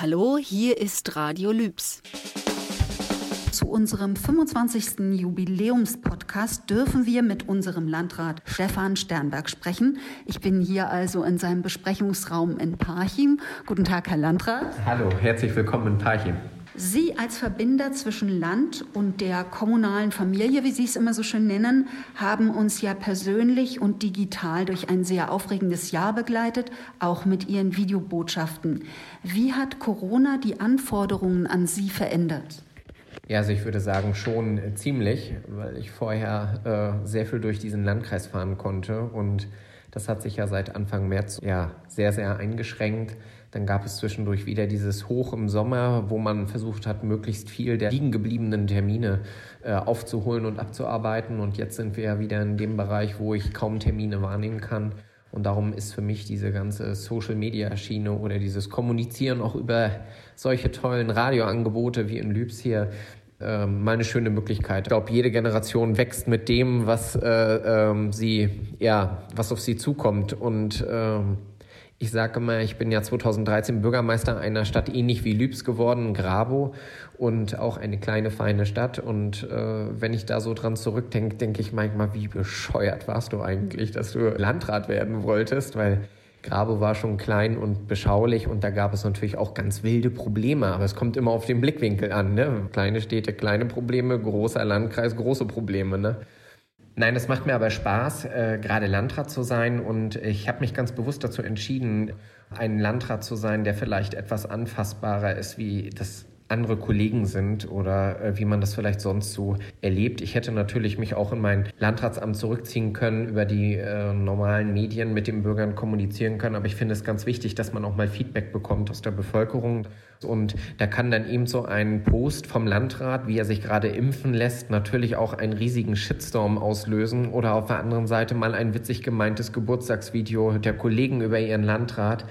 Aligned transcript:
Hallo, 0.00 0.38
hier 0.38 0.80
ist 0.80 1.14
Radio 1.14 1.52
Lübs. 1.52 2.00
Zu 3.52 3.68
unserem 3.68 4.16
25. 4.16 5.20
Jubiläumspodcast 5.20 6.70
dürfen 6.70 7.04
wir 7.04 7.22
mit 7.22 7.50
unserem 7.50 7.86
Landrat 7.86 8.40
Stefan 8.46 8.96
Sternberg 8.96 9.50
sprechen. 9.50 9.98
Ich 10.24 10.40
bin 10.40 10.62
hier 10.62 10.88
also 10.88 11.22
in 11.22 11.36
seinem 11.36 11.60
Besprechungsraum 11.60 12.56
in 12.56 12.78
Parchim. 12.78 13.40
Guten 13.66 13.84
Tag, 13.84 14.08
Herr 14.08 14.16
Landrat. 14.16 14.72
Hallo, 14.86 15.10
herzlich 15.20 15.54
willkommen 15.54 15.88
in 15.88 15.98
Parchim. 15.98 16.36
Sie 16.76 17.18
als 17.18 17.36
Verbinder 17.36 17.92
zwischen 17.92 18.28
Land 18.28 18.84
und 18.94 19.20
der 19.20 19.42
kommunalen 19.42 20.12
Familie, 20.12 20.62
wie 20.62 20.70
Sie 20.70 20.84
es 20.84 20.94
immer 20.94 21.12
so 21.12 21.22
schön 21.22 21.46
nennen, 21.46 21.88
haben 22.14 22.50
uns 22.50 22.80
ja 22.80 22.94
persönlich 22.94 23.80
und 23.80 24.02
digital 24.02 24.64
durch 24.64 24.88
ein 24.88 25.02
sehr 25.02 25.32
aufregendes 25.32 25.90
Jahr 25.90 26.14
begleitet, 26.14 26.70
auch 27.00 27.24
mit 27.24 27.48
Ihren 27.48 27.76
Videobotschaften. 27.76 28.84
Wie 29.24 29.52
hat 29.52 29.80
Corona 29.80 30.38
die 30.38 30.60
Anforderungen 30.60 31.46
an 31.46 31.66
Sie 31.66 31.90
verändert? 31.90 32.62
Ja, 33.26 33.38
also 33.38 33.52
ich 33.52 33.64
würde 33.64 33.80
sagen 33.80 34.14
schon 34.14 34.60
ziemlich, 34.76 35.34
weil 35.48 35.76
ich 35.76 35.90
vorher 35.90 37.00
äh, 37.02 37.06
sehr 37.06 37.26
viel 37.26 37.40
durch 37.40 37.58
diesen 37.58 37.84
Landkreis 37.84 38.28
fahren 38.28 38.58
konnte 38.58 39.02
und 39.02 39.48
das 39.90 40.08
hat 40.08 40.22
sich 40.22 40.36
ja 40.36 40.46
seit 40.46 40.76
Anfang 40.76 41.08
März 41.08 41.40
ja 41.42 41.72
sehr, 41.88 42.12
sehr 42.12 42.36
eingeschränkt. 42.36 43.16
Dann 43.50 43.66
gab 43.66 43.84
es 43.84 43.96
zwischendurch 43.96 44.46
wieder 44.46 44.66
dieses 44.68 45.08
Hoch 45.08 45.32
im 45.32 45.48
Sommer, 45.48 46.08
wo 46.08 46.18
man 46.18 46.46
versucht 46.46 46.86
hat, 46.86 47.02
möglichst 47.02 47.50
viel 47.50 47.78
der 47.78 47.90
liegen 47.90 48.12
gebliebenen 48.12 48.68
Termine 48.68 49.20
äh, 49.64 49.72
aufzuholen 49.72 50.44
und 50.44 50.60
abzuarbeiten. 50.60 51.40
Und 51.40 51.56
jetzt 51.56 51.76
sind 51.76 51.96
wir 51.96 52.04
ja 52.04 52.18
wieder 52.20 52.40
in 52.42 52.56
dem 52.56 52.76
Bereich, 52.76 53.18
wo 53.18 53.34
ich 53.34 53.52
kaum 53.52 53.80
Termine 53.80 54.22
wahrnehmen 54.22 54.60
kann. 54.60 54.94
Und 55.32 55.44
darum 55.44 55.72
ist 55.72 55.94
für 55.94 56.00
mich 56.00 56.24
diese 56.24 56.52
ganze 56.52 56.94
Social-Media-Schiene 56.94 58.12
oder 58.12 58.38
dieses 58.38 58.68
Kommunizieren 58.68 59.40
auch 59.40 59.54
über 59.54 59.90
solche 60.34 60.72
tollen 60.72 61.10
Radioangebote 61.10 62.08
wie 62.08 62.18
in 62.18 62.32
Lübs 62.32 62.58
hier 62.58 62.90
ähm, 63.40 63.82
mal 63.82 63.92
eine 63.92 64.04
schöne 64.04 64.30
Möglichkeit. 64.30 64.86
Ich 64.86 64.88
glaube, 64.88 65.10
jede 65.10 65.30
Generation 65.30 65.96
wächst 65.96 66.28
mit 66.28 66.48
dem, 66.48 66.86
was 66.86 67.16
äh, 67.16 67.26
ähm, 67.26 68.12
sie, 68.12 68.50
ja, 68.78 69.22
was 69.34 69.52
auf 69.52 69.60
sie 69.60 69.76
zukommt. 69.76 70.32
Und 70.32 70.84
ähm, 70.90 71.38
ich 71.98 72.10
sage 72.10 72.40
immer, 72.40 72.60
ich 72.60 72.76
bin 72.76 72.90
ja 72.90 73.02
2013 73.02 73.82
Bürgermeister 73.82 74.38
einer 74.38 74.64
Stadt 74.64 74.88
ähnlich 74.94 75.24
wie 75.24 75.32
Lübs 75.32 75.64
geworden, 75.64 76.14
Grabo 76.14 76.74
und 77.18 77.58
auch 77.58 77.76
eine 77.76 77.98
kleine 77.98 78.30
feine 78.30 78.66
Stadt. 78.66 78.98
Und 78.98 79.44
äh, 79.50 80.00
wenn 80.00 80.14
ich 80.14 80.24
da 80.24 80.40
so 80.40 80.54
dran 80.54 80.76
zurückdenke, 80.76 81.36
denke 81.36 81.60
ich 81.60 81.72
manchmal, 81.72 82.14
wie 82.14 82.28
bescheuert 82.28 83.06
warst 83.08 83.32
du 83.32 83.42
eigentlich, 83.42 83.90
dass 83.90 84.12
du 84.12 84.30
Landrat 84.30 84.88
werden 84.88 85.22
wolltest, 85.22 85.76
weil 85.76 86.02
Grabo 86.42 86.80
war 86.80 86.94
schon 86.94 87.16
klein 87.16 87.58
und 87.58 87.86
beschaulich 87.86 88.48
und 88.48 88.64
da 88.64 88.70
gab 88.70 88.94
es 88.94 89.04
natürlich 89.04 89.36
auch 89.36 89.54
ganz 89.54 89.82
wilde 89.82 90.10
Probleme, 90.10 90.68
aber 90.68 90.84
es 90.84 90.94
kommt 90.94 91.16
immer 91.16 91.30
auf 91.32 91.46
den 91.46 91.60
Blickwinkel 91.60 92.12
an. 92.12 92.34
Ne? 92.34 92.68
Kleine 92.72 93.00
Städte, 93.00 93.32
kleine 93.32 93.66
Probleme, 93.66 94.18
großer 94.18 94.64
Landkreis, 94.64 95.16
große 95.16 95.44
Probleme. 95.44 95.98
Ne? 95.98 96.16
Nein, 96.96 97.14
es 97.14 97.28
macht 97.28 97.46
mir 97.46 97.54
aber 97.54 97.70
Spaß, 97.70 98.24
äh, 98.24 98.58
gerade 98.60 98.86
Landrat 98.86 99.30
zu 99.30 99.42
sein 99.42 99.80
und 99.80 100.16
ich 100.16 100.48
habe 100.48 100.60
mich 100.60 100.74
ganz 100.74 100.92
bewusst 100.92 101.22
dazu 101.24 101.42
entschieden, 101.42 102.12
ein 102.50 102.78
Landrat 102.78 103.22
zu 103.22 103.36
sein, 103.36 103.64
der 103.64 103.74
vielleicht 103.74 104.14
etwas 104.14 104.44
anfassbarer 104.44 105.36
ist, 105.36 105.56
wie 105.56 105.90
das 105.90 106.26
andere 106.50 106.76
Kollegen 106.76 107.26
sind 107.26 107.70
oder 107.70 108.20
äh, 108.20 108.38
wie 108.38 108.44
man 108.44 108.60
das 108.60 108.74
vielleicht 108.74 109.00
sonst 109.00 109.32
so 109.32 109.56
erlebt. 109.80 110.20
Ich 110.20 110.34
hätte 110.34 110.52
natürlich 110.52 110.98
mich 110.98 111.14
auch 111.14 111.32
in 111.32 111.40
mein 111.40 111.68
Landratsamt 111.78 112.36
zurückziehen 112.36 112.92
können, 112.92 113.28
über 113.28 113.44
die 113.44 113.76
äh, 113.76 114.12
normalen 114.12 114.72
Medien 114.72 115.14
mit 115.14 115.26
den 115.26 115.42
Bürgern 115.42 115.74
kommunizieren 115.74 116.38
können, 116.38 116.56
aber 116.56 116.66
ich 116.66 116.74
finde 116.74 116.92
es 116.92 117.04
ganz 117.04 117.24
wichtig, 117.26 117.54
dass 117.54 117.72
man 117.72 117.84
auch 117.84 117.96
mal 117.96 118.08
Feedback 118.08 118.52
bekommt 118.52 118.90
aus 118.90 119.00
der 119.00 119.12
Bevölkerung. 119.12 119.86
Und 120.24 120.54
da 120.78 120.86
kann 120.86 121.10
dann 121.10 121.28
eben 121.30 121.46
so 121.46 121.64
ein 121.64 122.02
Post 122.02 122.46
vom 122.46 122.66
Landrat, 122.66 123.26
wie 123.26 123.38
er 123.38 123.44
sich 123.44 123.62
gerade 123.62 123.88
impfen 123.88 124.34
lässt, 124.34 124.70
natürlich 124.70 125.16
auch 125.16 125.32
einen 125.32 125.54
riesigen 125.54 125.96
Shitstorm 125.96 126.58
auslösen 126.58 127.30
oder 127.30 127.54
auf 127.54 127.66
der 127.66 127.78
anderen 127.78 128.06
Seite 128.06 128.34
mal 128.34 128.54
ein 128.54 128.74
witzig 128.74 129.02
gemeintes 129.02 129.52
Geburtstagsvideo 129.52 130.58
der 130.58 130.74
Kollegen 130.74 131.22
über 131.22 131.38
ihren 131.38 131.62
Landrat 131.62 132.26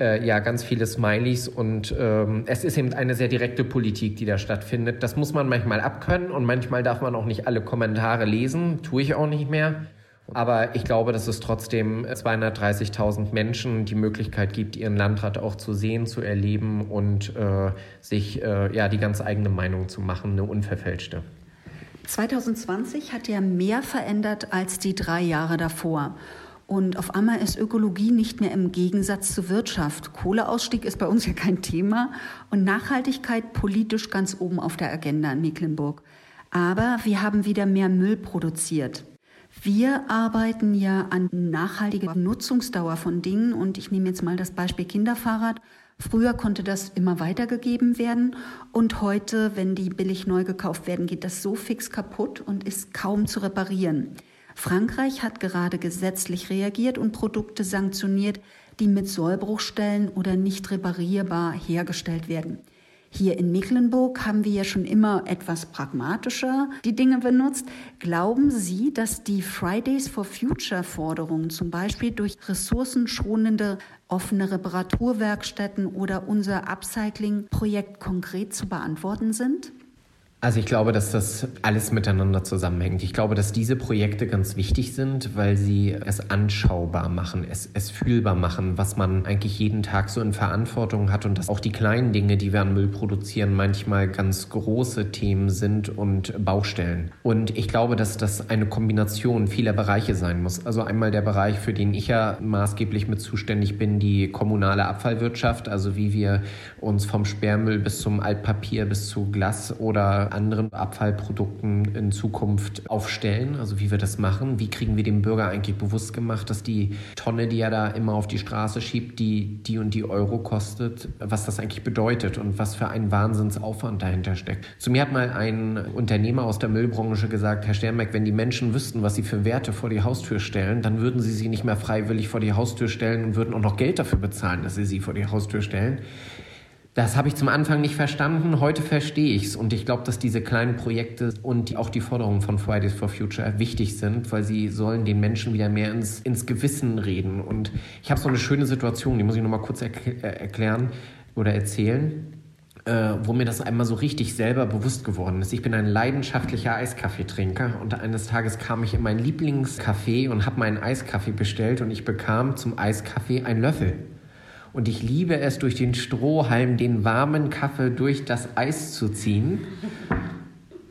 äh, 0.00 0.24
ja 0.24 0.38
ganz 0.40 0.62
viele 0.62 0.86
Smileys 0.86 1.48
und 1.48 1.94
ähm, 1.98 2.44
es 2.46 2.64
ist 2.64 2.76
eben 2.76 2.92
eine 2.92 3.14
sehr 3.14 3.28
direkte 3.28 3.64
Politik, 3.64 4.16
die 4.16 4.24
da 4.24 4.38
stattfindet. 4.38 5.02
Das 5.02 5.16
muss 5.16 5.32
man 5.32 5.48
manchmal 5.48 5.80
abkönnen 5.80 6.30
und 6.30 6.44
manchmal 6.44 6.82
darf 6.82 7.00
man 7.00 7.14
auch 7.14 7.24
nicht 7.24 7.46
alle 7.46 7.60
Kommentare 7.60 8.24
lesen, 8.24 8.82
tue 8.82 9.02
ich 9.02 9.14
auch 9.14 9.26
nicht 9.26 9.50
mehr. 9.50 9.86
Aber 10.34 10.74
ich 10.74 10.82
glaube, 10.82 11.12
dass 11.12 11.28
es 11.28 11.38
trotzdem 11.38 12.04
230.000 12.04 13.32
Menschen 13.32 13.84
die 13.84 13.94
Möglichkeit 13.94 14.52
gibt, 14.52 14.74
ihren 14.74 14.96
Landrat 14.96 15.38
auch 15.38 15.54
zu 15.54 15.72
sehen, 15.72 16.06
zu 16.06 16.20
erleben 16.20 16.90
und 16.90 17.36
äh, 17.36 17.70
sich 18.00 18.42
äh, 18.42 18.74
ja 18.74 18.88
die 18.88 18.98
ganz 18.98 19.20
eigene 19.20 19.50
Meinung 19.50 19.88
zu 19.88 20.00
machen, 20.00 20.32
eine 20.32 20.42
unverfälschte. 20.42 21.22
2020 22.06 23.12
hat 23.12 23.28
ja 23.28 23.40
mehr 23.40 23.82
verändert 23.82 24.52
als 24.52 24.78
die 24.78 24.94
drei 24.94 25.20
Jahre 25.20 25.56
davor. 25.56 26.16
Und 26.66 26.98
auf 26.98 27.14
einmal 27.14 27.40
ist 27.40 27.58
Ökologie 27.58 28.10
nicht 28.10 28.40
mehr 28.40 28.50
im 28.50 28.72
Gegensatz 28.72 29.34
zur 29.34 29.48
Wirtschaft. 29.48 30.12
Kohleausstieg 30.12 30.84
ist 30.84 30.98
bei 30.98 31.06
uns 31.06 31.24
ja 31.24 31.32
kein 31.32 31.62
Thema 31.62 32.10
und 32.50 32.64
Nachhaltigkeit 32.64 33.52
politisch 33.52 34.10
ganz 34.10 34.36
oben 34.40 34.58
auf 34.58 34.76
der 34.76 34.92
Agenda 34.92 35.30
in 35.30 35.40
Mecklenburg. 35.42 36.02
Aber 36.50 36.98
wir 37.04 37.22
haben 37.22 37.44
wieder 37.44 37.66
mehr 37.66 37.88
Müll 37.88 38.16
produziert. 38.16 39.04
Wir 39.62 40.10
arbeiten 40.10 40.74
ja 40.74 41.06
an 41.10 41.28
nachhaltiger 41.32 42.14
Nutzungsdauer 42.14 42.96
von 42.96 43.22
Dingen 43.22 43.52
und 43.52 43.78
ich 43.78 43.90
nehme 43.90 44.08
jetzt 44.08 44.22
mal 44.22 44.36
das 44.36 44.50
Beispiel 44.50 44.84
Kinderfahrrad. 44.84 45.60
Früher 45.98 46.34
konnte 46.34 46.62
das 46.62 46.90
immer 46.90 47.20
weitergegeben 47.20 47.96
werden 47.96 48.36
und 48.72 49.00
heute, 49.00 49.52
wenn 49.54 49.74
die 49.74 49.88
billig 49.88 50.26
neu 50.26 50.44
gekauft 50.44 50.86
werden, 50.86 51.06
geht 51.06 51.24
das 51.24 51.42
so 51.42 51.54
fix 51.54 51.90
kaputt 51.90 52.40
und 52.40 52.64
ist 52.64 52.92
kaum 52.92 53.26
zu 53.26 53.40
reparieren. 53.40 54.16
Frankreich 54.56 55.22
hat 55.22 55.38
gerade 55.38 55.76
gesetzlich 55.76 56.48
reagiert 56.48 56.96
und 56.96 57.12
Produkte 57.12 57.62
sanktioniert, 57.62 58.40
die 58.80 58.88
mit 58.88 59.06
Sollbruchstellen 59.06 60.08
oder 60.08 60.34
nicht 60.34 60.70
reparierbar 60.70 61.52
hergestellt 61.52 62.26
werden. 62.26 62.58
Hier 63.10 63.38
in 63.38 63.52
Mecklenburg 63.52 64.26
haben 64.26 64.44
wir 64.44 64.52
ja 64.52 64.64
schon 64.64 64.86
immer 64.86 65.24
etwas 65.26 65.66
pragmatischer 65.66 66.70
die 66.86 66.96
Dinge 66.96 67.18
benutzt. 67.18 67.66
Glauben 67.98 68.50
Sie, 68.50 68.92
dass 68.92 69.22
die 69.22 69.42
Fridays 69.42 70.08
for 70.08 70.24
Future 70.24 70.82
Forderungen 70.82 71.50
zum 71.50 71.70
Beispiel 71.70 72.10
durch 72.10 72.36
ressourcenschonende 72.48 73.78
offene 74.08 74.50
Reparaturwerkstätten 74.50 75.86
oder 75.86 76.28
unser 76.28 76.66
Upcycling-Projekt 76.68 78.00
konkret 78.00 78.54
zu 78.54 78.66
beantworten 78.66 79.34
sind? 79.34 79.72
Also 80.42 80.60
ich 80.60 80.66
glaube, 80.66 80.92
dass 80.92 81.12
das 81.12 81.48
alles 81.62 81.92
miteinander 81.92 82.44
zusammenhängt. 82.44 83.02
Ich 83.02 83.14
glaube, 83.14 83.34
dass 83.34 83.52
diese 83.52 83.74
Projekte 83.74 84.26
ganz 84.26 84.54
wichtig 84.54 84.92
sind, 84.94 85.34
weil 85.34 85.56
sie 85.56 85.92
es 85.92 86.30
anschaubar 86.30 87.08
machen, 87.08 87.46
es, 87.50 87.70
es 87.72 87.90
fühlbar 87.90 88.34
machen, 88.34 88.76
was 88.76 88.98
man 88.98 89.24
eigentlich 89.24 89.58
jeden 89.58 89.82
Tag 89.82 90.10
so 90.10 90.20
in 90.20 90.34
Verantwortung 90.34 91.10
hat 91.10 91.24
und 91.24 91.38
dass 91.38 91.48
auch 91.48 91.58
die 91.58 91.72
kleinen 91.72 92.12
Dinge, 92.12 92.36
die 92.36 92.52
wir 92.52 92.60
an 92.60 92.74
Müll 92.74 92.88
produzieren, 92.88 93.54
manchmal 93.54 94.08
ganz 94.08 94.50
große 94.50 95.10
Themen 95.10 95.48
sind 95.48 95.88
und 95.88 96.44
Baustellen. 96.44 97.12
Und 97.22 97.56
ich 97.56 97.66
glaube, 97.66 97.96
dass 97.96 98.18
das 98.18 98.50
eine 98.50 98.66
Kombination 98.66 99.48
vieler 99.48 99.72
Bereiche 99.72 100.14
sein 100.14 100.42
muss. 100.42 100.66
Also 100.66 100.82
einmal 100.82 101.10
der 101.10 101.22
Bereich, 101.22 101.58
für 101.58 101.72
den 101.72 101.94
ich 101.94 102.08
ja 102.08 102.36
maßgeblich 102.42 103.08
mit 103.08 103.22
zuständig 103.22 103.78
bin, 103.78 103.98
die 104.00 104.30
kommunale 104.30 104.84
Abfallwirtschaft, 104.84 105.70
also 105.70 105.96
wie 105.96 106.12
wir 106.12 106.42
uns 106.78 107.06
vom 107.06 107.24
Sperrmüll 107.24 107.78
bis 107.78 108.00
zum 108.00 108.20
Altpapier 108.20 108.84
bis 108.84 109.08
zu 109.08 109.30
Glas 109.30 109.80
oder 109.80 110.25
anderen 110.32 110.72
Abfallprodukten 110.72 111.94
in 111.94 112.12
Zukunft 112.12 112.88
aufstellen, 112.90 113.56
also 113.56 113.80
wie 113.80 113.90
wir 113.90 113.98
das 113.98 114.18
machen. 114.18 114.58
Wie 114.58 114.68
kriegen 114.68 114.96
wir 114.96 115.04
dem 115.04 115.22
Bürger 115.22 115.48
eigentlich 115.48 115.76
bewusst 115.76 116.12
gemacht, 116.12 116.50
dass 116.50 116.62
die 116.62 116.96
Tonne, 117.16 117.48
die 117.48 117.60
er 117.60 117.70
da 117.70 117.88
immer 117.88 118.14
auf 118.14 118.26
die 118.26 118.38
Straße 118.38 118.80
schiebt, 118.80 119.18
die 119.18 119.62
die 119.62 119.78
und 119.78 119.94
die 119.94 120.04
Euro 120.04 120.38
kostet, 120.38 121.08
was 121.18 121.46
das 121.46 121.58
eigentlich 121.58 121.84
bedeutet 121.84 122.38
und 122.38 122.58
was 122.58 122.74
für 122.74 122.88
ein 122.88 123.10
Wahnsinnsaufwand 123.10 124.02
dahinter 124.02 124.36
steckt. 124.36 124.66
Zu 124.78 124.90
mir 124.90 125.02
hat 125.02 125.12
mal 125.12 125.30
ein 125.30 125.76
Unternehmer 125.76 126.44
aus 126.44 126.58
der 126.58 126.68
Müllbranche 126.68 127.28
gesagt, 127.28 127.66
Herr 127.66 127.74
Sternberg, 127.74 128.12
wenn 128.12 128.24
die 128.24 128.32
Menschen 128.32 128.74
wüssten, 128.74 129.02
was 129.02 129.14
sie 129.14 129.22
für 129.22 129.44
Werte 129.44 129.72
vor 129.72 129.90
die 129.90 130.02
Haustür 130.02 130.40
stellen, 130.40 130.82
dann 130.82 131.00
würden 131.00 131.20
sie 131.20 131.32
sie 131.32 131.48
nicht 131.48 131.64
mehr 131.64 131.76
freiwillig 131.76 132.28
vor 132.28 132.40
die 132.40 132.52
Haustür 132.52 132.88
stellen 132.88 133.24
und 133.24 133.36
würden 133.36 133.54
auch 133.54 133.60
noch 133.60 133.76
Geld 133.76 133.98
dafür 133.98 134.18
bezahlen, 134.18 134.62
dass 134.62 134.74
sie 134.74 134.84
sie 134.84 135.00
vor 135.00 135.14
die 135.14 135.26
Haustür 135.26 135.62
stellen. 135.62 136.00
Das 136.96 137.14
habe 137.14 137.28
ich 137.28 137.34
zum 137.34 137.48
Anfang 137.48 137.82
nicht 137.82 137.94
verstanden. 137.94 138.58
Heute 138.58 138.80
verstehe 138.80 139.34
ich 139.34 139.44
es. 139.44 139.54
Und 139.54 139.74
ich 139.74 139.84
glaube, 139.84 140.02
dass 140.04 140.18
diese 140.18 140.40
kleinen 140.40 140.76
Projekte 140.76 141.34
und 141.42 141.76
auch 141.76 141.90
die 141.90 142.00
Forderungen 142.00 142.40
von 142.40 142.58
Fridays 142.58 142.94
for 142.94 143.10
Future 143.10 143.58
wichtig 143.58 143.98
sind, 143.98 144.32
weil 144.32 144.44
sie 144.44 144.68
sollen 144.68 145.04
den 145.04 145.20
Menschen 145.20 145.52
wieder 145.52 145.68
mehr 145.68 145.90
ins, 145.90 146.20
ins 146.20 146.46
Gewissen 146.46 146.98
reden. 146.98 147.42
Und 147.42 147.70
ich 148.02 148.10
habe 148.10 148.18
so 148.18 148.28
eine 148.28 148.38
schöne 148.38 148.64
Situation, 148.64 149.18
die 149.18 149.24
muss 149.24 149.36
ich 149.36 149.42
noch 149.42 149.50
mal 149.50 149.60
kurz 149.60 149.82
er 149.82 149.90
äh, 150.06 150.40
erklären 150.40 150.88
oder 151.34 151.52
erzählen. 151.52 152.32
Äh, 152.86 153.16
wo 153.24 153.34
mir 153.34 153.44
das 153.44 153.60
einmal 153.60 153.84
so 153.84 153.96
richtig 153.96 154.34
selber 154.34 154.64
bewusst 154.64 155.04
geworden 155.04 155.42
ist. 155.42 155.52
Ich 155.52 155.60
bin 155.60 155.74
ein 155.74 155.86
leidenschaftlicher 155.86 156.76
Eiskaffeetrinker 156.76 157.78
und 157.82 157.92
eines 157.92 158.28
Tages 158.28 158.58
kam 158.58 158.84
ich 158.84 158.94
in 158.94 159.02
mein 159.02 159.18
Lieblingscafé 159.18 160.30
und 160.30 160.46
habe 160.46 160.60
meinen 160.60 160.78
Eiskaffee 160.78 161.32
bestellt 161.32 161.80
und 161.80 161.90
ich 161.90 162.06
bekam 162.06 162.56
zum 162.56 162.78
Eiskaffee 162.78 163.42
einen 163.42 163.60
Löffel. 163.60 163.94
Und 164.76 164.88
ich 164.88 165.02
liebe 165.02 165.40
es, 165.40 165.58
durch 165.58 165.74
den 165.74 165.94
Strohhalm 165.94 166.76
den 166.76 167.02
warmen 167.02 167.48
Kaffee 167.48 167.88
durch 167.88 168.26
das 168.26 168.46
Eis 168.56 168.92
zu 168.92 169.08
ziehen. 169.08 169.60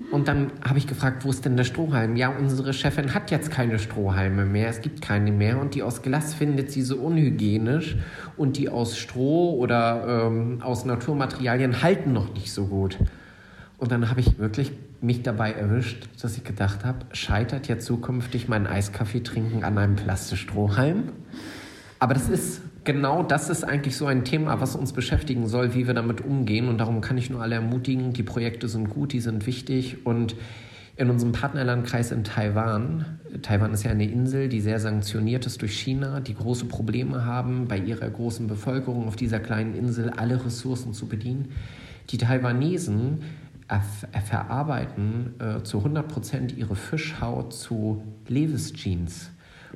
Und 0.09 0.27
dann 0.27 0.49
habe 0.67 0.79
ich 0.79 0.87
gefragt, 0.87 1.23
wo 1.23 1.29
ist 1.29 1.45
denn 1.45 1.55
der 1.55 1.65
Strohhalm? 1.65 2.15
Ja, 2.15 2.29
unsere 2.29 2.73
Chefin 2.73 3.13
hat 3.13 3.29
jetzt 3.29 3.51
keine 3.51 3.77
Strohhalme 3.77 4.43
mehr. 4.43 4.69
Es 4.69 4.81
gibt 4.81 5.03
keine 5.03 5.31
mehr. 5.31 5.61
Und 5.61 5.75
die 5.75 5.83
aus 5.83 6.01
Glas 6.01 6.33
findet 6.33 6.71
sie 6.71 6.81
so 6.81 6.95
unhygienisch. 6.97 7.95
Und 8.37 8.57
die 8.57 8.69
aus 8.69 8.97
Stroh 8.97 9.53
oder 9.53 10.25
ähm, 10.25 10.63
aus 10.63 10.85
Naturmaterialien 10.85 11.83
halten 11.83 12.11
noch 12.11 12.33
nicht 12.33 12.51
so 12.51 12.65
gut. 12.65 12.97
Und 13.77 13.91
dann 13.91 14.09
habe 14.09 14.19
ich 14.19 14.39
wirklich 14.39 14.71
mich 14.99 15.21
dabei 15.21 15.51
erwischt, 15.51 16.09
dass 16.23 16.35
ich 16.37 16.43
gedacht 16.43 16.85
habe, 16.85 17.05
scheitert 17.11 17.67
jetzt 17.67 17.85
zukünftig 17.85 18.47
mein 18.47 18.65
Eiskaffee 18.65 19.21
trinken 19.21 19.63
an 19.63 19.77
einem 19.77 19.95
Plastikstrohhalm? 19.95 21.09
Aber 21.99 22.15
das 22.15 22.29
ist 22.29 22.61
genau 22.85 23.23
das 23.23 23.49
ist 23.49 23.63
eigentlich 23.63 23.97
so 23.97 24.05
ein 24.05 24.23
Thema, 24.23 24.61
was 24.61 24.75
uns 24.75 24.93
beschäftigen 24.93 25.47
soll, 25.47 25.73
wie 25.73 25.87
wir 25.87 25.93
damit 25.93 26.21
umgehen. 26.21 26.69
Und 26.69 26.77
darum 26.77 27.01
kann 27.01 27.17
ich 27.17 27.29
nur 27.29 27.41
alle 27.41 27.55
ermutigen, 27.55 28.13
die 28.13 28.23
Projekte 28.23 28.69
sind 28.69 28.89
gut, 28.89 29.11
die 29.11 29.19
sind 29.19 29.45
wichtig. 29.45 30.05
Und 30.05 30.35
in 30.95 31.09
unserem 31.09 31.33
Partnerlandkreis 31.33 32.11
in 32.11 32.23
Taiwan, 32.23 33.19
Taiwan 33.41 33.73
ist 33.73 33.83
ja 33.83 33.91
eine 33.91 34.09
Insel, 34.09 34.47
die 34.47 34.61
sehr 34.61 34.79
sanktioniert 34.79 35.45
ist 35.45 35.61
durch 35.61 35.77
China, 35.77 36.21
die 36.21 36.35
große 36.35 36.65
Probleme 36.65 37.25
haben, 37.25 37.67
bei 37.67 37.77
ihrer 37.77 38.09
großen 38.09 38.47
Bevölkerung 38.47 39.07
auf 39.07 39.17
dieser 39.17 39.41
kleinen 39.41 39.75
Insel 39.75 40.09
alle 40.11 40.45
Ressourcen 40.45 40.93
zu 40.93 41.07
bedienen. 41.07 41.49
Die 42.11 42.17
Taiwanesen 42.17 43.23
verarbeiten 44.25 45.33
äh, 45.39 45.63
zu 45.63 45.79
100 45.79 46.07
Prozent 46.07 46.57
ihre 46.57 46.75
Fischhaut 46.75 47.51
zu 47.51 48.03
Levis 48.27 48.73
Jeans. 48.73 49.31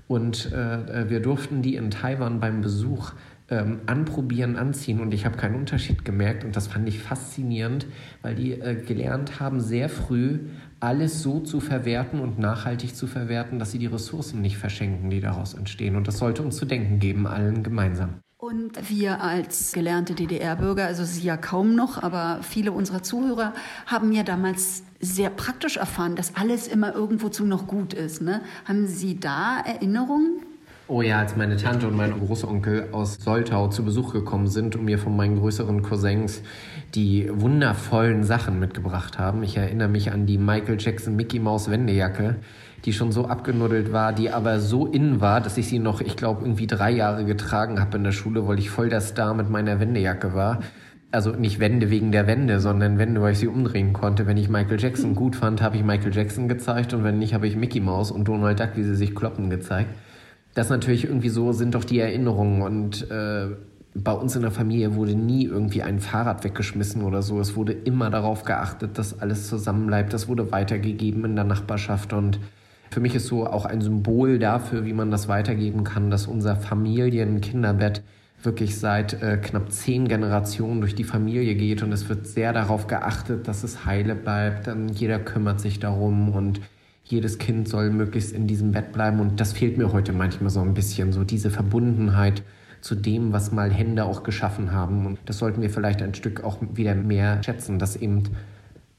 Und 0.07 0.51
äh, 0.51 1.09
wir 1.09 1.19
durften 1.21 1.61
die 1.61 1.75
in 1.75 1.91
Taiwan 1.91 2.39
beim 2.39 2.61
Besuch 2.61 3.13
ähm, 3.49 3.81
anprobieren, 3.87 4.57
anziehen 4.57 4.99
und 4.99 5.13
ich 5.13 5.25
habe 5.25 5.37
keinen 5.37 5.55
Unterschied 5.55 6.05
gemerkt 6.05 6.43
und 6.43 6.55
das 6.55 6.67
fand 6.67 6.87
ich 6.87 6.99
faszinierend, 6.99 7.87
weil 8.21 8.35
die 8.35 8.53
äh, 8.53 8.75
gelernt 8.75 9.39
haben, 9.39 9.59
sehr 9.59 9.89
früh 9.89 10.39
alles 10.79 11.21
so 11.21 11.39
zu 11.39 11.59
verwerten 11.59 12.19
und 12.19 12.39
nachhaltig 12.39 12.95
zu 12.95 13.07
verwerten, 13.07 13.59
dass 13.59 13.71
sie 13.71 13.79
die 13.79 13.87
Ressourcen 13.87 14.41
nicht 14.41 14.57
verschenken, 14.57 15.09
die 15.09 15.19
daraus 15.19 15.53
entstehen. 15.53 15.95
Und 15.95 16.07
das 16.07 16.19
sollte 16.19 16.41
uns 16.41 16.57
zu 16.57 16.65
denken 16.65 16.99
geben, 16.99 17.27
allen 17.27 17.63
gemeinsam. 17.63 18.21
Und 18.49 18.89
wir 18.89 19.21
als 19.21 19.73
gelernte 19.73 20.15
DDR-Bürger, 20.15 20.85
also 20.87 21.03
Sie 21.03 21.21
ja 21.21 21.37
kaum 21.37 21.75
noch, 21.75 22.01
aber 22.01 22.39
viele 22.41 22.71
unserer 22.71 23.03
Zuhörer 23.03 23.53
haben 23.85 24.11
ja 24.11 24.23
damals 24.23 24.81
sehr 24.99 25.29
praktisch 25.29 25.77
erfahren, 25.77 26.15
dass 26.15 26.35
alles 26.35 26.67
immer 26.67 26.95
irgendwozu 26.95 27.45
noch 27.45 27.67
gut 27.67 27.93
ist. 27.93 28.23
Ne? 28.23 28.41
Haben 28.65 28.87
Sie 28.87 29.19
da 29.19 29.59
Erinnerungen? 29.59 30.39
Oh 30.87 31.03
ja, 31.03 31.19
als 31.19 31.35
meine 31.35 31.57
Tante 31.57 31.87
und 31.87 31.95
mein 31.95 32.11
Großonkel 32.11 32.87
aus 32.91 33.19
Soltau 33.23 33.67
zu 33.67 33.85
Besuch 33.85 34.13
gekommen 34.13 34.47
sind 34.47 34.75
und 34.75 34.83
mir 34.83 34.97
von 34.97 35.15
meinen 35.15 35.37
größeren 35.37 35.83
Cousins 35.83 36.41
die 36.95 37.29
wundervollen 37.31 38.23
Sachen 38.23 38.59
mitgebracht 38.59 39.19
haben. 39.19 39.43
Ich 39.43 39.57
erinnere 39.57 39.89
mich 39.89 40.11
an 40.11 40.25
die 40.25 40.39
Michael 40.39 40.77
Jackson 40.79 41.15
Mickey 41.15 41.37
Mouse 41.37 41.69
Wendejacke, 41.69 42.37
die 42.85 42.93
schon 42.93 43.11
so 43.11 43.25
abgenuddelt 43.27 43.91
war, 43.91 44.13
die 44.13 44.31
aber 44.31 44.59
so 44.59 44.87
innen 44.87 45.21
war, 45.21 45.41
dass 45.41 45.57
ich 45.57 45.67
sie 45.67 45.79
noch, 45.79 46.01
ich 46.01 46.15
glaube, 46.15 46.41
irgendwie 46.43 46.67
drei 46.67 46.91
Jahre 46.91 47.25
getragen 47.25 47.79
habe 47.79 47.97
in 47.97 48.03
der 48.03 48.11
Schule, 48.11 48.47
weil 48.47 48.59
ich 48.59 48.69
voll 48.69 48.89
der 48.89 49.01
Star 49.01 49.33
mit 49.33 49.49
meiner 49.49 49.79
Wendejacke 49.79 50.33
war. 50.33 50.59
Also 51.11 51.31
nicht 51.31 51.59
Wände 51.59 51.89
wegen 51.89 52.11
der 52.11 52.27
Wände, 52.27 52.59
sondern 52.59 52.99
Wände, 52.99 53.21
weil 53.21 53.33
ich 53.33 53.39
sie 53.39 53.47
umdrehen 53.47 53.93
konnte. 53.93 54.27
Wenn 54.27 54.37
ich 54.37 54.47
Michael 54.47 54.79
Jackson 54.79 55.15
gut 55.15 55.35
fand, 55.35 55.61
habe 55.61 55.75
ich 55.75 55.83
Michael 55.83 56.13
Jackson 56.13 56.47
gezeigt 56.47 56.93
und 56.93 57.03
wenn 57.03 57.17
nicht, 57.17 57.33
habe 57.33 57.47
ich 57.47 57.55
Mickey 57.55 57.79
Mouse 57.79 58.11
und 58.11 58.27
Donald 58.27 58.59
Duck, 58.59 58.71
wie 58.75 58.83
sie 58.83 58.95
sich 58.95 59.15
kloppen, 59.15 59.49
gezeigt. 59.49 59.89
Das 60.53 60.69
natürlich 60.69 61.05
irgendwie 61.05 61.29
so 61.29 61.51
sind 61.51 61.73
doch 61.73 61.83
die 61.83 61.99
Erinnerungen 61.99 62.61
und 62.61 63.09
äh, 63.09 63.47
bei 63.95 64.11
uns 64.11 64.35
in 64.35 64.43
der 64.43 64.51
Familie 64.51 64.95
wurde 64.95 65.15
nie 65.15 65.45
irgendwie 65.45 65.81
ein 65.81 65.99
Fahrrad 65.99 66.43
weggeschmissen 66.43 67.03
oder 67.03 67.21
so. 67.21 67.39
Es 67.39 67.55
wurde 67.55 67.73
immer 67.73 68.09
darauf 68.09 68.43
geachtet, 68.43 68.97
dass 68.97 69.19
alles 69.19 69.47
zusammenbleibt. 69.47 70.13
Das 70.13 70.27
wurde 70.27 70.51
weitergegeben 70.51 71.25
in 71.25 71.35
der 71.35 71.45
Nachbarschaft 71.45 72.13
und 72.13 72.39
für 72.91 72.99
mich 72.99 73.15
ist 73.15 73.27
so 73.27 73.45
auch 73.45 73.65
ein 73.65 73.81
Symbol 73.81 74.39
dafür, 74.39 74.85
wie 74.85 74.93
man 74.93 75.11
das 75.11 75.27
weitergeben 75.27 75.83
kann, 75.83 76.09
dass 76.09 76.27
unser 76.27 76.55
Familien-Kinderbett 76.55 78.03
wirklich 78.41 78.79
seit 78.79 79.21
äh, 79.21 79.37
knapp 79.37 79.71
zehn 79.71 80.07
Generationen 80.07 80.81
durch 80.81 80.95
die 80.95 81.03
Familie 81.03 81.55
geht. 81.55 81.83
Und 81.83 81.91
es 81.91 82.09
wird 82.09 82.25
sehr 82.25 82.53
darauf 82.53 82.87
geachtet, 82.87 83.47
dass 83.47 83.63
es 83.63 83.85
heile 83.85 84.15
bleibt. 84.15 84.67
Dann 84.67 84.89
jeder 84.89 85.19
kümmert 85.19 85.59
sich 85.59 85.79
darum 85.79 86.29
und 86.29 86.61
jedes 87.03 87.37
Kind 87.37 87.67
soll 87.67 87.89
möglichst 87.89 88.31
in 88.31 88.47
diesem 88.47 88.71
Bett 88.71 88.91
bleiben. 88.91 89.19
Und 89.19 89.39
das 89.39 89.53
fehlt 89.53 89.77
mir 89.77 89.91
heute 89.91 90.13
manchmal 90.13 90.49
so 90.49 90.61
ein 90.61 90.73
bisschen, 90.73 91.11
so 91.11 91.23
diese 91.23 91.49
Verbundenheit 91.49 92.43
zu 92.81 92.95
dem, 92.95 93.33
was 93.33 93.51
mal 93.51 93.71
Hände 93.71 94.05
auch 94.05 94.23
geschaffen 94.23 94.71
haben. 94.71 95.05
Und 95.05 95.19
das 95.25 95.37
sollten 95.37 95.61
wir 95.61 95.69
vielleicht 95.69 96.01
ein 96.01 96.13
Stück 96.13 96.43
auch 96.43 96.57
wieder 96.73 96.95
mehr 96.95 97.43
schätzen, 97.43 97.77
dass 97.77 97.95
eben 97.97 98.23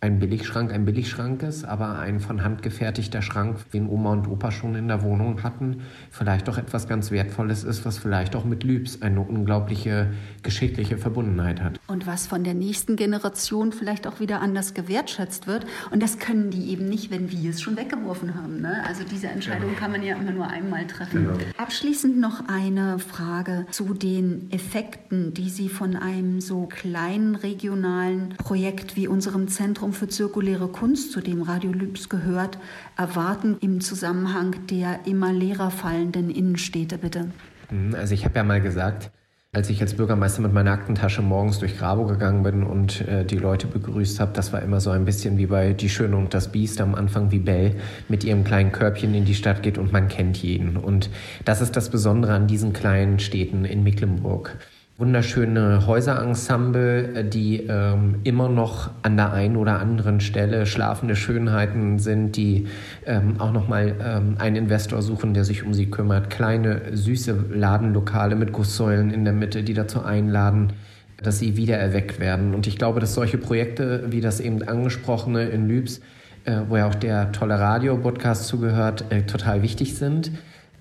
ein 0.03 0.19
Billigschrank 0.19 0.73
ein 0.73 0.87
Billigschrank 0.87 1.43
ist, 1.43 1.65
aber 1.65 1.99
ein 1.99 2.21
von 2.21 2.43
Hand 2.43 2.63
gefertigter 2.63 3.21
Schrank, 3.21 3.71
den 3.73 3.87
Oma 3.87 4.13
und 4.13 4.29
Opa 4.29 4.51
schon 4.51 4.75
in 4.75 4.89
der 4.89 5.03
Wohnung 5.03 5.43
hatten, 5.43 5.83
vielleicht 6.11 6.49
auch 6.49 6.57
etwas 6.57 6.89
ganz 6.89 7.11
Wertvolles 7.11 7.65
ist, 7.65 7.85
was 7.85 7.99
vielleicht 7.99 8.35
auch 8.35 8.45
mit 8.45 8.65
Lübs 8.65 9.03
eine 9.03 9.21
unglaubliche 9.21 10.11
geschichtliche 10.43 10.97
Verbundenheit 10.97 11.61
hat. 11.61 11.80
Und 11.91 12.07
was 12.07 12.27
von 12.27 12.45
der 12.45 12.55
nächsten 12.55 12.97
Generation 12.97 13.73
vielleicht 13.73 14.07
auch 14.07 14.21
wieder 14.21 14.41
anders 14.41 14.75
gewertschätzt 14.75 15.47
wird. 15.47 15.67
Und 15.91 16.03
das 16.03 16.19
können 16.19 16.51
die 16.51 16.71
eben 16.71 16.87
nicht, 16.87 17.11
wenn 17.11 17.31
wir 17.31 17.51
es 17.51 17.61
schon 17.61 17.77
weggeworfen 17.77 18.35
haben. 18.35 18.61
Ne? 18.61 18.83
Also 18.87 19.03
diese 19.05 19.29
Entscheidung 19.29 19.75
kann 19.77 19.91
man 19.91 20.03
ja 20.03 20.17
immer 20.17 20.33
nur 20.33 20.47
einmal 20.47 20.87
treffen. 20.87 21.25
Genau. 21.25 21.39
Abschließend 21.57 22.19
noch 22.19 22.49
eine 22.49 22.99
Frage 22.99 23.67
zu 23.71 23.93
den 23.95 24.51
Effekten, 24.51 25.35
die 25.35 25.51
Sie 25.51 25.69
von 25.69 25.97
einem 25.97 26.41
so 26.41 26.67
kleinen 26.67 27.35
regionalen 27.35 28.31
Projekt 28.37 28.97
wie 28.97 29.09
unserem 29.09 29.49
Zentrum 29.49 29.81
Zentrum 29.81 29.93
für 29.93 30.09
zirkuläre 30.09 30.69
Kunst, 30.69 31.13
zu 31.13 31.21
dem 31.21 31.43
Radio 31.43 31.73
Lübs 31.73 32.09
gehört, 32.09 32.59
erwarten 32.97 33.57
im 33.61 33.81
Zusammenhang 33.81 34.55
der 34.69 35.07
immer 35.07 35.33
leerer 35.33 35.71
fallenden 35.71 36.29
Innenstädte, 36.29 36.99
bitte? 36.99 37.31
Mhm, 37.71 37.95
also 37.95 38.15
ich 38.15 38.25
habe 38.25 38.37
ja 38.37 38.45
mal 38.45 38.61
gesagt, 38.61 39.11
als 39.53 39.69
ich 39.69 39.81
als 39.83 39.95
Bürgermeister 39.95 40.43
mit 40.43 40.53
meiner 40.53 40.71
Aktentasche 40.71 41.23
morgens 41.23 41.59
durch 41.59 41.77
Grabo 41.77 42.07
gegangen 42.07 42.45
bin 42.45 42.63
und 42.63 43.01
äh, 43.09 43.25
die 43.25 43.37
Leute 43.37 43.67
begrüßt 43.67 44.21
habe, 44.21 44.31
das 44.33 44.53
war 44.53 44.63
immer 44.63 44.79
so 44.79 44.91
ein 44.91 45.05
bisschen 45.05 45.39
wie 45.39 45.47
bei 45.47 45.73
Die 45.73 45.89
Schöne 45.89 46.17
und 46.17 46.35
das 46.35 46.53
Biest 46.53 46.81
am 46.81 46.95
Anfang, 46.95 47.33
wie 47.33 47.41
Belle 47.41 47.75
mit 48.09 48.23
ihrem 48.23 48.45
kleinen 48.45 48.71
Körbchen 48.71 49.13
in 49.13 49.25
die 49.25 49.35
Stadt 49.35 49.65
geht 49.65 49.77
und 49.77 49.93
man 49.93 50.07
kennt 50.07 50.37
jeden. 50.37 50.77
Und 50.77 51.11
das 51.45 51.61
ist 51.63 51.75
das 51.75 51.91
Besondere 51.91 52.33
an 52.33 52.47
diesen 52.47 52.73
kleinen 52.73 53.19
Städten 53.19 53.65
in 53.65 53.83
Mecklenburg 53.83 54.57
wunderschöne 55.01 55.87
Häuserensemble, 55.87 57.15
äh, 57.15 57.25
die 57.25 57.67
ähm, 57.67 58.17
immer 58.23 58.49
noch 58.49 58.91
an 59.03 59.17
der 59.17 59.33
einen 59.33 59.57
oder 59.57 59.81
anderen 59.81 60.21
Stelle 60.21 60.67
schlafende 60.67 61.17
Schönheiten 61.17 61.99
sind, 61.99 62.37
die 62.37 62.69
ähm, 63.07 63.41
auch 63.41 63.51
nochmal 63.51 63.97
ähm, 64.05 64.37
einen 64.39 64.57
Investor 64.57 65.01
suchen, 65.01 65.33
der 65.33 65.45
sich 65.45 65.65
um 65.65 65.73
sie 65.73 65.87
kümmert. 65.87 66.29
Kleine, 66.29 66.83
süße 66.93 67.47
Ladenlokale 67.51 68.37
mit 68.37 68.53
Gusssäulen 68.53 69.11
in 69.11 69.25
der 69.25 69.33
Mitte, 69.33 69.63
die 69.63 69.75
dazu 69.75 70.05
einladen, 70.05 70.75
dass 71.23 71.39
sie 71.39 71.57
wieder 71.57 71.79
erweckt 71.79 72.21
werden. 72.21 72.55
Und 72.55 72.67
ich 72.67 72.77
glaube, 72.77 73.01
dass 73.01 73.15
solche 73.15 73.39
Projekte 73.39 74.05
wie 74.11 74.21
das 74.21 74.39
eben 74.39 74.63
angesprochene 74.63 75.45
in 75.49 75.67
Lübs, 75.67 76.01
äh, 76.45 76.61
wo 76.69 76.77
ja 76.77 76.87
auch 76.87 76.95
der 76.95 77.33
tolle 77.33 77.59
Radio-Podcast 77.59 78.47
zugehört, 78.47 79.07
äh, 79.09 79.23
total 79.23 79.63
wichtig 79.63 79.97
sind 79.97 80.31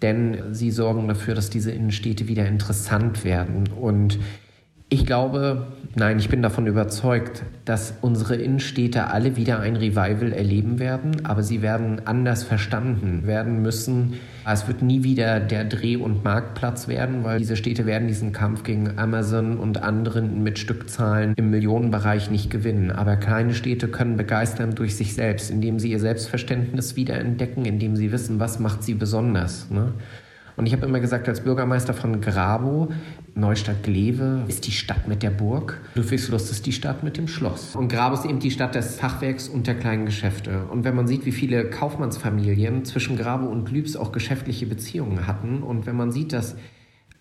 denn 0.01 0.53
sie 0.53 0.72
sorgen 0.72 1.08
dafür, 1.08 1.36
dass 1.36 1.50
diese 1.50 1.72
Innenstädte 1.72 2.27
wieder 2.27 2.48
interessant 2.48 3.24
werden. 3.24 3.68
Und 3.68 4.20
ich 4.89 5.06
glaube, 5.06 5.68
nein, 5.96 6.19
ich 6.19 6.29
bin 6.29 6.41
davon 6.41 6.67
überzeugt, 6.67 7.43
dass 7.65 7.93
unsere 8.01 8.36
Innenstädte 8.36 9.08
alle 9.08 9.36
wieder 9.36 9.60
ein 9.60 9.75
Revival 9.75 10.31
erleben 10.34 10.79
werden, 10.79 11.25
aber 11.25 11.43
sie 11.43 11.62
werden 11.62 12.01
anders 12.05 12.43
verstanden 12.43 13.27
werden 13.27 13.62
müssen. 13.62 14.13
Es 14.46 14.67
wird 14.67 14.81
nie 14.81 15.03
wieder 15.03 15.39
der 15.39 15.65
Dreh- 15.65 15.98
und 15.98 16.24
Marktplatz 16.24 16.88
werden, 16.88 17.24
weil 17.24 17.39
diese 17.39 17.55
Städte 17.55 17.86
werden 17.86 18.08
diesen 18.08 18.31
Kampf 18.31 18.63
gegen 18.63 18.98
Amazon 18.98 19.58
und 19.58 19.84
anderen 19.84 20.41
mit 20.41 20.60
Stückzahlen 20.60 21.34
im 21.36 21.50
Millionenbereich 21.51 22.31
nicht 22.31 22.50
gewinnen. 22.50 22.91
Aber 22.91 23.15
kleine 23.15 23.53
Städte 23.53 23.88
können 23.88 24.17
begeistern 24.17 24.75
durch 24.75 24.96
sich 24.96 25.13
selbst, 25.13 25.51
indem 25.51 25.79
sie 25.79 25.91
ihr 25.91 26.00
Selbstverständnis 26.00 26.96
wiederentdecken, 26.96 27.65
indem 27.65 27.96
sie 27.96 28.12
wissen, 28.12 28.39
was 28.39 28.60
macht 28.60 28.84
sie 28.84 28.96
besonders. 28.96 29.69
Ne? 29.69 29.93
Und 30.60 30.66
ich 30.66 30.74
habe 30.74 30.86
immer 30.86 31.00
gesagt, 31.00 31.30
als 31.30 31.39
Bürgermeister 31.39 31.94
von 31.94 32.20
Grabo, 32.20 32.89
Neustadt-Glewe 33.34 34.44
ist 34.50 34.68
die 34.68 34.74
Stadt 34.74 35.08
mit 35.08 35.24
der 35.24 35.30
Burg, 35.30 35.80
Ludwigslust 35.96 36.51
ist 36.51 36.66
die 36.66 36.74
Stadt 36.74 37.01
mit 37.01 37.16
dem 37.16 37.30
Schloss. 37.30 37.78
Und 37.78 37.88
Grabo 37.88 38.16
ist 38.16 38.25
eben 38.25 38.39
die 38.39 38.51
Stadt 38.51 38.75
des 38.75 38.98
Fachwerks 38.98 39.48
und 39.48 39.68
der 39.68 39.75
kleinen 39.75 40.06
Geschäfte. 40.06 40.66
Und 40.70 40.84
wenn 40.84 40.98
man 40.98 41.08
sieht, 41.08 41.25
wie 41.25 41.32
viele 41.32 41.70
Kaufmannsfamilien 41.70 42.84
zwischen 42.84 43.16
Grabo 43.16 43.46
und 43.48 43.72
Lübs 43.72 43.96
auch 43.96 44.12
geschäftliche 44.12 44.66
Beziehungen 44.66 45.28
hatten 45.28 45.63
und 45.63 45.86
wenn 45.86 45.96
man 45.96 46.12
sieht, 46.12 46.34
dass 46.34 46.58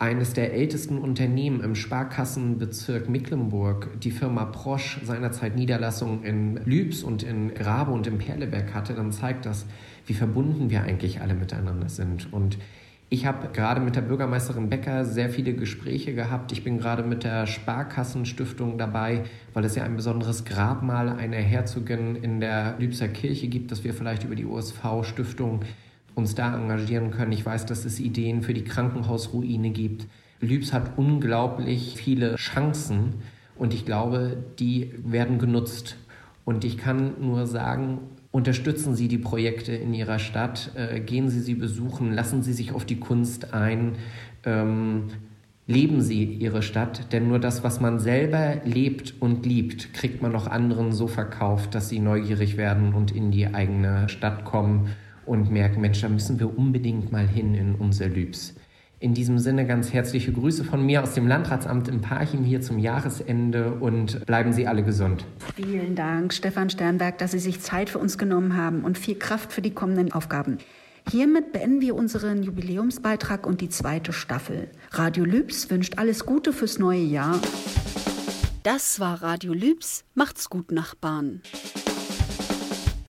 eines 0.01 0.33
der 0.33 0.53
ältesten 0.53 0.99
Unternehmen 0.99 1.61
im 1.61 1.77
Sparkassenbezirk 1.77 3.09
Mecklenburg, 3.09 4.01
die 4.01 4.11
Firma 4.11 4.47
Prosch, 4.47 4.99
seinerzeit 5.05 5.55
Niederlassungen 5.55 6.25
in 6.25 6.61
Lübs 6.65 7.05
und 7.05 7.23
in 7.23 7.55
Grabe 7.55 7.93
und 7.93 8.09
in 8.09 8.19
Perleberg 8.19 8.75
hatte, 8.75 8.95
dann 8.95 9.13
zeigt 9.13 9.47
das, 9.47 9.65
wie 10.07 10.15
verbunden 10.15 10.71
wir 10.71 10.83
eigentlich 10.83 11.21
alle 11.21 11.35
miteinander 11.35 11.89
sind. 11.89 12.33
Und 12.33 12.59
Ich 13.11 13.25
habe 13.25 13.49
gerade 13.55 13.81
mit 13.81 13.97
der 13.97 14.03
Bürgermeisterin 14.03 14.69
Becker 14.69 15.07
sehr 15.07 15.31
viele 15.31 15.55
Gespräche 15.55 16.15
gehabt. 16.15 16.53
Ich 16.53 16.63
bin 16.63 16.77
gerade 16.77 17.03
mit 17.03 17.25
der 17.25 17.47
Sparkassenstiftung 17.47 18.77
dabei, 18.77 19.25
weil 19.55 19.65
es 19.65 19.77
ja 19.77 19.85
ein 19.85 19.97
besonderes 19.97 20.45
Grabmal 20.45 21.09
einer 21.09 21.39
Herzogin 21.39 22.17
in 22.17 22.39
der 22.39 22.75
Lübser 22.79 23.09
Kirche 23.09 23.49
gibt, 23.49 23.73
dass 23.73 23.83
wir 23.83 23.95
vielleicht 23.95 24.25
über 24.25 24.35
die 24.35 24.45
USV-Stiftung 24.45 25.61
uns 26.17 26.35
da 26.35 26.55
engagieren 26.55 27.11
können. 27.11 27.33
Ich 27.33 27.47
weiß, 27.47 27.65
dass 27.65 27.87
es 27.87 27.99
Ideen 27.99 28.43
für 28.43 28.53
die 28.53 28.65
Krankenhausruine 28.65 29.71
gibt. 29.71 30.07
Lübs 30.41 30.75
hat 30.75 30.99
unglaublich 30.99 31.95
viele 31.97 32.35
Chancen 32.37 33.15
und 33.57 33.73
ich 33.73 33.87
glaube, 33.87 34.37
die 34.59 34.93
werden 35.03 35.39
genutzt. 35.39 35.97
Und 36.45 36.63
ich 36.63 36.77
kann 36.77 37.15
nur 37.21 37.47
sagen, 37.47 38.01
Unterstützen 38.31 38.95
Sie 38.95 39.09
die 39.09 39.19
Projekte 39.19 39.73
in 39.73 39.95
Ihrer 39.95 40.19
Stadt, 40.19 40.73
äh, 40.75 41.01
gehen 41.01 41.31
Sie 41.31 41.41
sie 41.41 41.55
besuchen, 41.55 42.13
lassen 42.13 42.43
Sie 42.43 42.53
sich 42.53 42.73
auf 42.73 42.85
die 42.85 43.01
Kunst 43.01 43.55
ein, 43.55 43.95
ähm, 44.45 45.05
leben 45.67 46.03
Sie 46.03 46.25
Ihre 46.25 46.63
Stadt, 46.63 47.13
denn 47.13 47.29
nur 47.29 47.39
das, 47.39 47.65
was 47.65 47.81
man 47.81 47.99
selber 47.99 48.61
lebt 48.65 49.15
und 49.21 49.47
liebt, 49.47 49.95
kriegt 49.95 50.21
man 50.21 50.37
auch 50.37 50.47
anderen 50.47 50.93
so 50.93 51.07
verkauft, 51.07 51.75
dass 51.75 51.89
sie 51.89 52.01
neugierig 52.01 52.57
werden 52.59 52.93
und 52.93 53.11
in 53.11 53.31
die 53.31 53.47
eigene 53.55 54.09
Stadt 54.11 54.45
kommen 54.45 54.91
und 55.25 55.51
merken, 55.51 55.81
Mensch, 55.81 56.01
da 56.01 56.09
müssen 56.09 56.39
wir 56.39 56.57
unbedingt 56.57 57.11
mal 57.11 57.27
hin 57.27 57.55
in 57.55 57.75
unser 57.75 58.09
Lübs. 58.09 58.55
In 59.01 59.15
diesem 59.15 59.39
Sinne 59.39 59.65
ganz 59.65 59.93
herzliche 59.93 60.33
Grüße 60.33 60.65
von 60.65 60.85
mir 60.85 61.05
aus 61.05 61.15
dem 61.15 61.29
Landratsamt 61.29 61.87
in 61.87 62.01
Parchim 62.01 62.43
hier 62.43 62.61
zum 62.61 62.81
Jahresende 62.81 63.75
und 63.75 64.27
bleiben 64.27 64.53
Sie 64.53 64.67
alle 64.67 64.83
gesund. 64.83 65.25
Vielen 65.55 65.95
Dank, 65.95 66.35
Stefan 66.35 66.69
Sternberg, 66.69 67.17
dass 67.19 67.31
Sie 67.31 67.39
sich 67.39 67.61
Zeit 67.61 67.91
für 67.91 68.01
uns 68.01 68.19
genommen 68.19 68.57
haben 68.57 68.83
und 68.83 68.99
viel 68.99 69.15
Kraft 69.15 69.53
für 69.53 69.63
die 69.63 69.71
kommenden 69.71 70.13
Aufgaben. 70.13 70.59
Hiermit 71.09 71.53
beenden 71.53 71.81
wir 71.81 71.95
unseren 71.95 72.43
Jubiläumsbeitrag 72.43 73.47
und 73.47 73.61
die 73.61 73.69
zweite 73.69 74.13
Staffel. 74.13 74.69
Radio 74.91 75.25
Lübs 75.25 75.71
wünscht 75.71 75.97
alles 75.97 76.27
Gute 76.27 76.53
fürs 76.53 76.81
neue 76.81 77.01
Jahr. 77.01 77.41
Das 78.65 78.99
war 78.99 79.23
Radio 79.23 79.53
Lübs. 79.53 80.05
Macht's 80.15 80.51
gut, 80.51 80.73
Nachbarn. 80.73 81.41